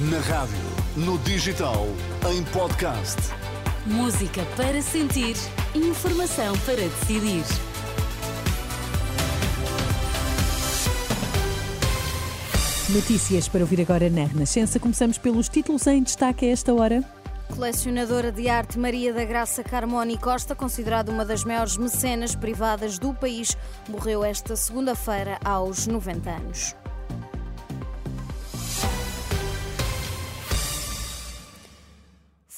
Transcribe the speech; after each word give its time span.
Na 0.00 0.20
rádio, 0.20 0.54
no 0.96 1.18
digital, 1.18 1.84
em 2.30 2.44
podcast. 2.52 3.16
Música 3.84 4.44
para 4.56 4.80
sentir, 4.80 5.34
informação 5.74 6.56
para 6.58 6.76
decidir. 6.76 7.42
Notícias 12.90 13.48
para 13.48 13.62
ouvir 13.62 13.80
agora 13.80 14.08
na 14.08 14.24
Renascença. 14.24 14.78
Começamos 14.78 15.18
pelos 15.18 15.48
títulos 15.48 15.84
em 15.88 16.00
destaque 16.00 16.46
a 16.46 16.52
esta 16.52 16.72
hora. 16.72 17.02
Colecionadora 17.48 18.30
de 18.30 18.48
arte 18.48 18.78
Maria 18.78 19.12
da 19.12 19.24
Graça 19.24 19.64
Carmoni 19.64 20.16
Costa, 20.16 20.54
considerada 20.54 21.10
uma 21.10 21.24
das 21.24 21.42
maiores 21.42 21.76
mecenas 21.76 22.36
privadas 22.36 23.00
do 23.00 23.12
país, 23.12 23.56
morreu 23.88 24.22
esta 24.22 24.54
segunda-feira 24.54 25.40
aos 25.44 25.88
90 25.88 26.30
anos. 26.30 26.76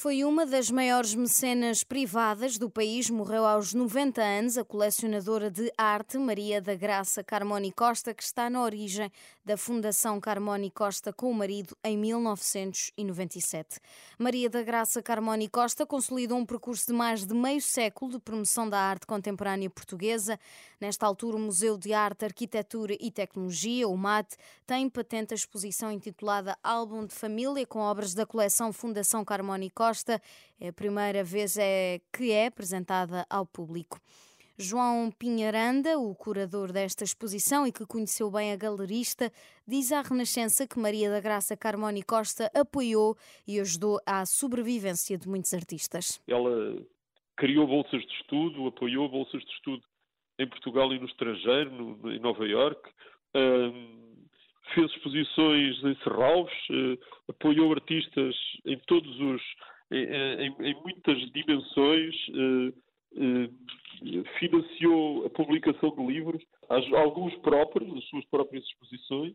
Foi 0.01 0.25
uma 0.25 0.47
das 0.47 0.71
maiores 0.71 1.15
mecenas 1.15 1.85
privadas 1.85 2.57
do 2.57 2.71
país, 2.71 3.11
morreu 3.11 3.45
aos 3.45 3.75
90 3.75 4.23
anos 4.23 4.57
a 4.57 4.65
colecionadora 4.65 5.51
de 5.51 5.71
arte 5.77 6.17
Maria 6.17 6.59
da 6.59 6.75
Graça 6.75 7.23
Carmoni 7.23 7.71
Costa, 7.71 8.15
que 8.15 8.23
está 8.23 8.49
na 8.49 8.63
origem 8.63 9.13
da 9.45 9.59
Fundação 9.59 10.19
Carmoni 10.19 10.71
Costa 10.71 11.13
com 11.13 11.31
o 11.31 11.35
marido 11.35 11.77
em 11.85 11.99
1997. 11.99 13.79
Maria 14.19 14.49
da 14.49 14.63
Graça 14.63 15.03
Carmoni 15.03 15.51
Costa 15.51 15.85
consolidou 15.85 16.39
um 16.39 16.47
percurso 16.47 16.87
de 16.87 16.95
mais 16.95 17.27
de 17.27 17.35
meio 17.35 17.61
século 17.61 18.13
de 18.13 18.19
promoção 18.19 18.71
da 18.71 18.79
arte 18.79 19.07
contemporânea 19.07 19.69
portuguesa. 19.69 20.41
Nesta 20.81 21.05
altura, 21.05 21.37
o 21.37 21.41
Museu 21.41 21.77
de 21.77 21.93
Arte, 21.93 22.25
Arquitetura 22.25 22.97
e 22.99 23.11
Tecnologia, 23.11 23.87
o 23.87 23.99
MAT, 23.99 24.35
tem 24.67 24.89
patente 24.89 25.35
a 25.35 25.37
exposição 25.37 25.93
intitulada 25.93 26.57
Álbum 26.65 27.05
de 27.05 27.15
Família 27.15 27.67
com 27.67 27.81
obras 27.81 28.15
da 28.15 28.25
coleção 28.25 28.73
Fundação 28.73 29.23
Carmoni 29.27 29.69
Costa 29.69 29.90
Costa. 29.91 30.21
É 30.61 30.69
a 30.69 30.73
primeira 30.73 31.25
vez 31.25 31.59
é 31.59 32.01
que 32.17 32.31
é 32.31 32.47
apresentada 32.47 33.27
ao 33.29 33.45
público. 33.45 33.99
João 34.57 35.11
Pinharanda, 35.11 35.99
o 35.99 36.15
curador 36.15 36.71
desta 36.71 37.03
exposição 37.03 37.67
e 37.67 37.73
que 37.73 37.85
conheceu 37.85 38.31
bem 38.31 38.53
a 38.53 38.57
galerista, 38.57 39.33
diz 39.67 39.91
à 39.91 40.01
Renascença 40.03 40.69
que 40.69 40.79
Maria 40.79 41.11
da 41.11 41.19
Graça 41.19 41.57
Carmoni 41.57 42.05
Costa 42.05 42.49
apoiou 42.55 43.17
e 43.49 43.59
ajudou 43.59 43.99
à 44.07 44.25
sobrevivência 44.25 45.19
de 45.19 45.29
muitos 45.29 45.53
artistas. 45.55 46.23
Ela 46.29 46.77
criou 47.37 47.67
bolsas 47.67 48.03
de 48.03 48.13
estudo, 48.21 48.69
apoiou 48.69 49.09
bolsas 49.09 49.43
de 49.43 49.51
estudo 49.55 49.83
em 50.39 50.47
Portugal 50.47 50.93
e 50.93 51.01
no 51.01 51.07
estrangeiro, 51.07 51.71
no, 51.73 52.13
em 52.13 52.21
Nova 52.21 52.47
Iorque, 52.47 52.91
um, 53.35 54.11
fez 54.73 54.89
exposições 54.93 55.83
em 55.83 55.97
Serralves, 56.05 56.55
uh, 56.71 56.99
apoiou 57.29 57.73
artistas 57.73 58.37
em 58.65 58.79
todos 58.87 59.19
os 59.21 59.43
em, 59.97 60.55
em 60.61 60.75
muitas 60.83 61.19
dimensões, 61.33 62.15
eh, 62.29 62.73
eh, 63.17 64.23
financiou 64.39 65.27
a 65.27 65.31
publicação 65.31 65.91
de 65.95 66.07
livros, 66.07 66.43
alguns 66.69 67.35
próprios, 67.39 67.97
as 67.97 68.05
suas 68.05 68.25
próprias 68.27 68.65
exposições, 68.65 69.35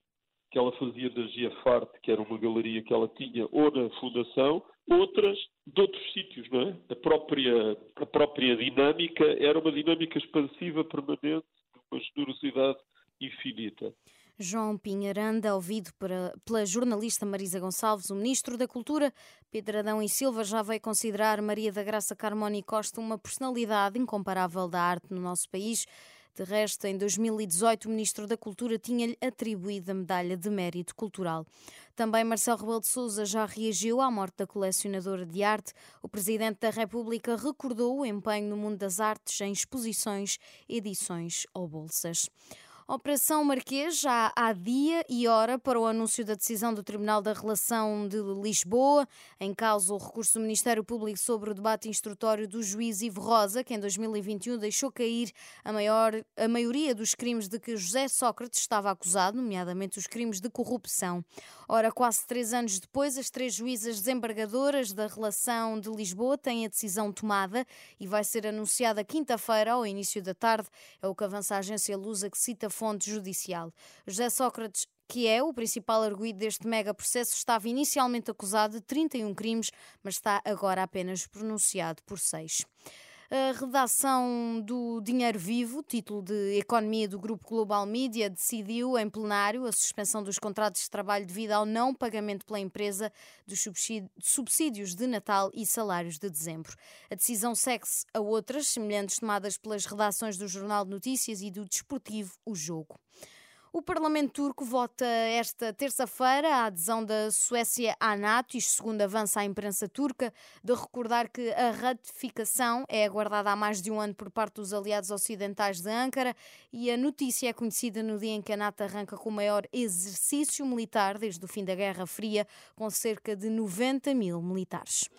que 0.52 0.58
ela 0.58 0.72
fazia 0.74 1.10
na 1.10 1.28
Giafarte, 1.28 2.00
que 2.02 2.12
era 2.12 2.22
uma 2.22 2.38
galeria 2.38 2.82
que 2.82 2.94
ela 2.94 3.10
tinha, 3.10 3.48
ou 3.52 3.70
na 3.72 3.90
Fundação, 4.00 4.64
outras 4.90 5.38
de 5.68 5.82
outros 5.82 6.14
sítios, 6.14 6.50
não 6.50 6.62
é? 6.62 6.78
A 6.90 6.96
própria, 6.96 7.78
a 7.98 8.06
própria 8.06 8.56
dinâmica 8.56 9.26
era 9.44 9.60
uma 9.60 9.72
dinâmica 9.72 10.18
expansiva 10.18 10.84
permanente, 10.84 11.46
de 11.74 11.82
uma 11.92 12.00
generosidade 12.00 12.80
infinita. 13.20 13.94
João 14.38 14.78
Pinharanda, 14.78 15.56
ouvido 15.56 15.92
pela 16.44 16.66
jornalista 16.66 17.26
Marisa 17.26 17.58
Gonçalves, 17.58 18.10
o 18.10 18.16
Ministro 18.16 18.58
da 18.58 18.68
Cultura, 18.68 19.14
Pedro 19.50 19.80
Adão 19.80 20.02
e 20.02 20.10
Silva, 20.10 20.44
já 20.44 20.62
veio 20.62 20.82
considerar 20.82 21.42
Maria 21.42 21.72
da 21.72 21.82
Graça 21.82 22.14
Carmoni 22.18 22.62
Costa 22.62 23.00
uma 23.00 23.18
personalidade 23.18 23.98
incomparável 23.98 24.68
da 24.68 24.82
arte 24.82 25.08
no 25.10 25.22
nosso 25.22 25.50
país. 25.50 25.86
De 26.36 26.44
resto, 26.44 26.86
em 26.86 26.98
2018, 26.98 27.86
o 27.86 27.90
Ministro 27.90 28.28
da 28.28 28.36
Cultura 28.36 28.78
tinha-lhe 28.78 29.18
atribuído 29.22 29.92
a 29.92 29.94
Medalha 29.94 30.36
de 30.36 30.50
Mérito 30.50 30.94
Cultural. 30.94 31.46
Também 31.96 32.26
Marcelo 32.26 32.60
Rebelo 32.60 32.82
de 32.82 32.88
Sousa 32.88 33.24
já 33.24 33.46
reagiu 33.46 34.02
à 34.02 34.12
morte 34.12 34.40
da 34.40 34.46
colecionadora 34.46 35.26
de 35.26 35.44
arte. 35.44 35.72
O 36.04 36.10
Presidente 36.10 36.58
da 36.60 36.72
República 36.72 37.38
recordou 37.38 38.00
o 38.00 38.06
empenho 38.06 38.50
no 38.50 38.58
mundo 38.58 38.80
das 38.80 39.00
artes 39.00 39.40
em 39.40 39.54
exposições, 39.54 40.38
edições 40.68 41.48
ou 41.54 41.70
bolsas. 41.70 42.30
Operação 42.88 43.44
Marquês 43.44 44.00
já 44.00 44.32
há 44.36 44.54
dia 44.54 45.04
e 45.10 45.28
hora 45.28 45.58
para 45.58 45.80
o 45.80 45.88
anúncio 45.88 46.24
da 46.24 46.36
decisão 46.36 46.72
do 46.72 46.84
Tribunal 46.84 47.20
da 47.20 47.34
Relação 47.34 48.08
de 48.08 48.18
Lisboa, 48.40 49.08
em 49.40 49.56
causa 49.56 49.92
o 49.92 49.98
recurso 49.98 50.38
do 50.38 50.44
Ministério 50.44 50.84
Público 50.84 51.18
sobre 51.18 51.50
o 51.50 51.56
debate 51.56 51.90
instrutório 51.90 52.48
do 52.48 52.62
juiz 52.62 53.02
Ivo 53.02 53.22
Rosa, 53.22 53.64
que 53.64 53.74
em 53.74 53.80
2021 53.80 54.60
deixou 54.60 54.92
cair 54.92 55.32
a, 55.64 55.74
maior, 55.74 56.14
a 56.38 56.48
maioria 56.48 56.94
dos 56.94 57.16
crimes 57.16 57.48
de 57.48 57.60
que 57.60 57.76
José 57.76 58.08
Sócrates 58.08 58.60
estava 58.60 58.92
acusado, 58.92 59.36
nomeadamente 59.36 59.98
os 59.98 60.06
crimes 60.06 60.40
de 60.40 60.48
corrupção. 60.48 61.26
Ora, 61.68 61.92
quase 61.92 62.24
três 62.28 62.54
anos 62.54 62.80
depois, 62.80 63.18
as 63.18 63.32
três 63.32 63.56
juízas 63.56 63.96
desembargadoras 63.96 64.94
da 64.94 65.08
Relação 65.08 65.80
de 65.80 65.90
Lisboa 65.90 66.38
têm 66.38 66.68
a 66.68 66.70
decisão 66.70 67.12
tomada 67.12 67.66
e 68.00 68.06
vai 68.06 68.24
ser 68.24 68.46
anunciada 68.46 69.04
quinta-feira, 69.04 69.72
ao 69.72 69.88
início 69.88 70.22
da 70.22 70.36
tarde. 70.36 70.68
É 71.02 71.08
o 71.08 71.16
que 71.16 71.24
avança 71.24 71.56
a 71.56 71.58
agência 71.58 71.98
Lusa, 71.98 72.30
que 72.30 72.38
cita 72.38 72.70
fonte 72.76 73.10
judicial. 73.10 73.72
José 74.06 74.30
Sócrates 74.30 74.86
que 75.08 75.28
é 75.28 75.42
o 75.44 75.54
principal 75.54 76.04
arguído 76.04 76.40
deste 76.40 76.68
mega 76.68 76.94
processo, 76.94 77.36
estava 77.36 77.70
inicialmente 77.70 78.32
acusado 78.32 78.78
de 78.78 78.82
31 78.82 79.34
crimes, 79.36 79.70
mas 80.04 80.16
está 80.16 80.42
agora 80.44 80.84
apenas 80.84 81.28
pronunciado 81.28 82.02
por 82.04 82.20
seis. 82.20 82.66
A 83.32 83.60
redação 83.60 84.62
do 84.64 85.02
Dinheiro 85.02 85.40
Vivo, 85.40 85.82
título 85.82 86.22
de 86.22 86.60
Economia 86.60 87.08
do 87.08 87.18
Grupo 87.18 87.50
Global 87.50 87.84
Media, 87.84 88.30
decidiu 88.30 89.00
em 89.00 89.10
plenário 89.10 89.66
a 89.66 89.72
suspensão 89.72 90.22
dos 90.22 90.38
contratos 90.38 90.84
de 90.84 90.90
trabalho 90.92 91.26
devido 91.26 91.54
ao 91.54 91.66
não 91.66 91.92
pagamento 91.92 92.46
pela 92.46 92.60
empresa 92.60 93.12
dos 93.48 93.66
subsídios 94.22 94.94
de 94.94 95.08
Natal 95.08 95.50
e 95.56 95.66
salários 95.66 96.20
de 96.20 96.30
dezembro. 96.30 96.76
A 97.10 97.16
decisão 97.16 97.56
segue-se 97.56 98.06
a 98.14 98.20
outras 98.20 98.68
semelhantes 98.68 99.18
tomadas 99.18 99.58
pelas 99.58 99.88
redações 99.88 100.38
do 100.38 100.48
Jornal 100.48 100.86
de 100.86 100.92
Notícias 100.92 101.42
e 101.42 101.50
do 101.50 101.66
Desportivo 101.66 102.32
O 102.46 102.54
Jogo. 102.54 103.00
O 103.76 103.82
Parlamento 103.82 104.32
turco 104.32 104.64
vota 104.64 105.04
esta 105.06 105.74
terça-feira 105.74 106.48
a 106.48 106.66
adesão 106.68 107.04
da 107.04 107.30
Suécia 107.30 107.94
à 108.00 108.16
NATO, 108.16 108.56
isto 108.56 108.72
segundo 108.72 109.02
avança 109.02 109.42
a 109.42 109.44
imprensa 109.44 109.90
turca, 109.90 110.34
de 110.64 110.74
recordar 110.74 111.30
que 111.30 111.52
a 111.52 111.72
ratificação 111.72 112.86
é 112.88 113.04
aguardada 113.04 113.52
há 113.52 113.56
mais 113.56 113.82
de 113.82 113.92
um 113.92 114.00
ano 114.00 114.16
por 114.16 114.32
parte 114.32 114.62
dos 114.62 114.74
aliados 114.74 115.12
ocidentais 115.12 115.82
de 115.82 115.90
Ankara 115.90 116.34
e 116.72 116.90
a 116.90 116.96
notícia 116.96 117.50
é 117.50 117.54
conhecida 117.54 118.02
no 118.02 118.18
dia 118.18 118.32
em 118.32 118.42
que 118.42 118.54
a 118.54 118.58
NATO 118.58 118.82
arranca 118.82 119.18
com 119.18 119.28
o 119.28 119.34
maior 119.34 119.68
exercício 119.74 120.66
militar 120.66 121.18
desde 121.18 121.44
o 121.44 121.48
fim 121.50 121.66
da 121.66 121.76
Guerra 121.76 122.06
Fria, 122.06 122.48
com 122.78 122.90
cerca 122.90 123.36
de 123.36 123.50
90 123.50 124.14
mil 124.14 124.42
militares. 124.42 125.10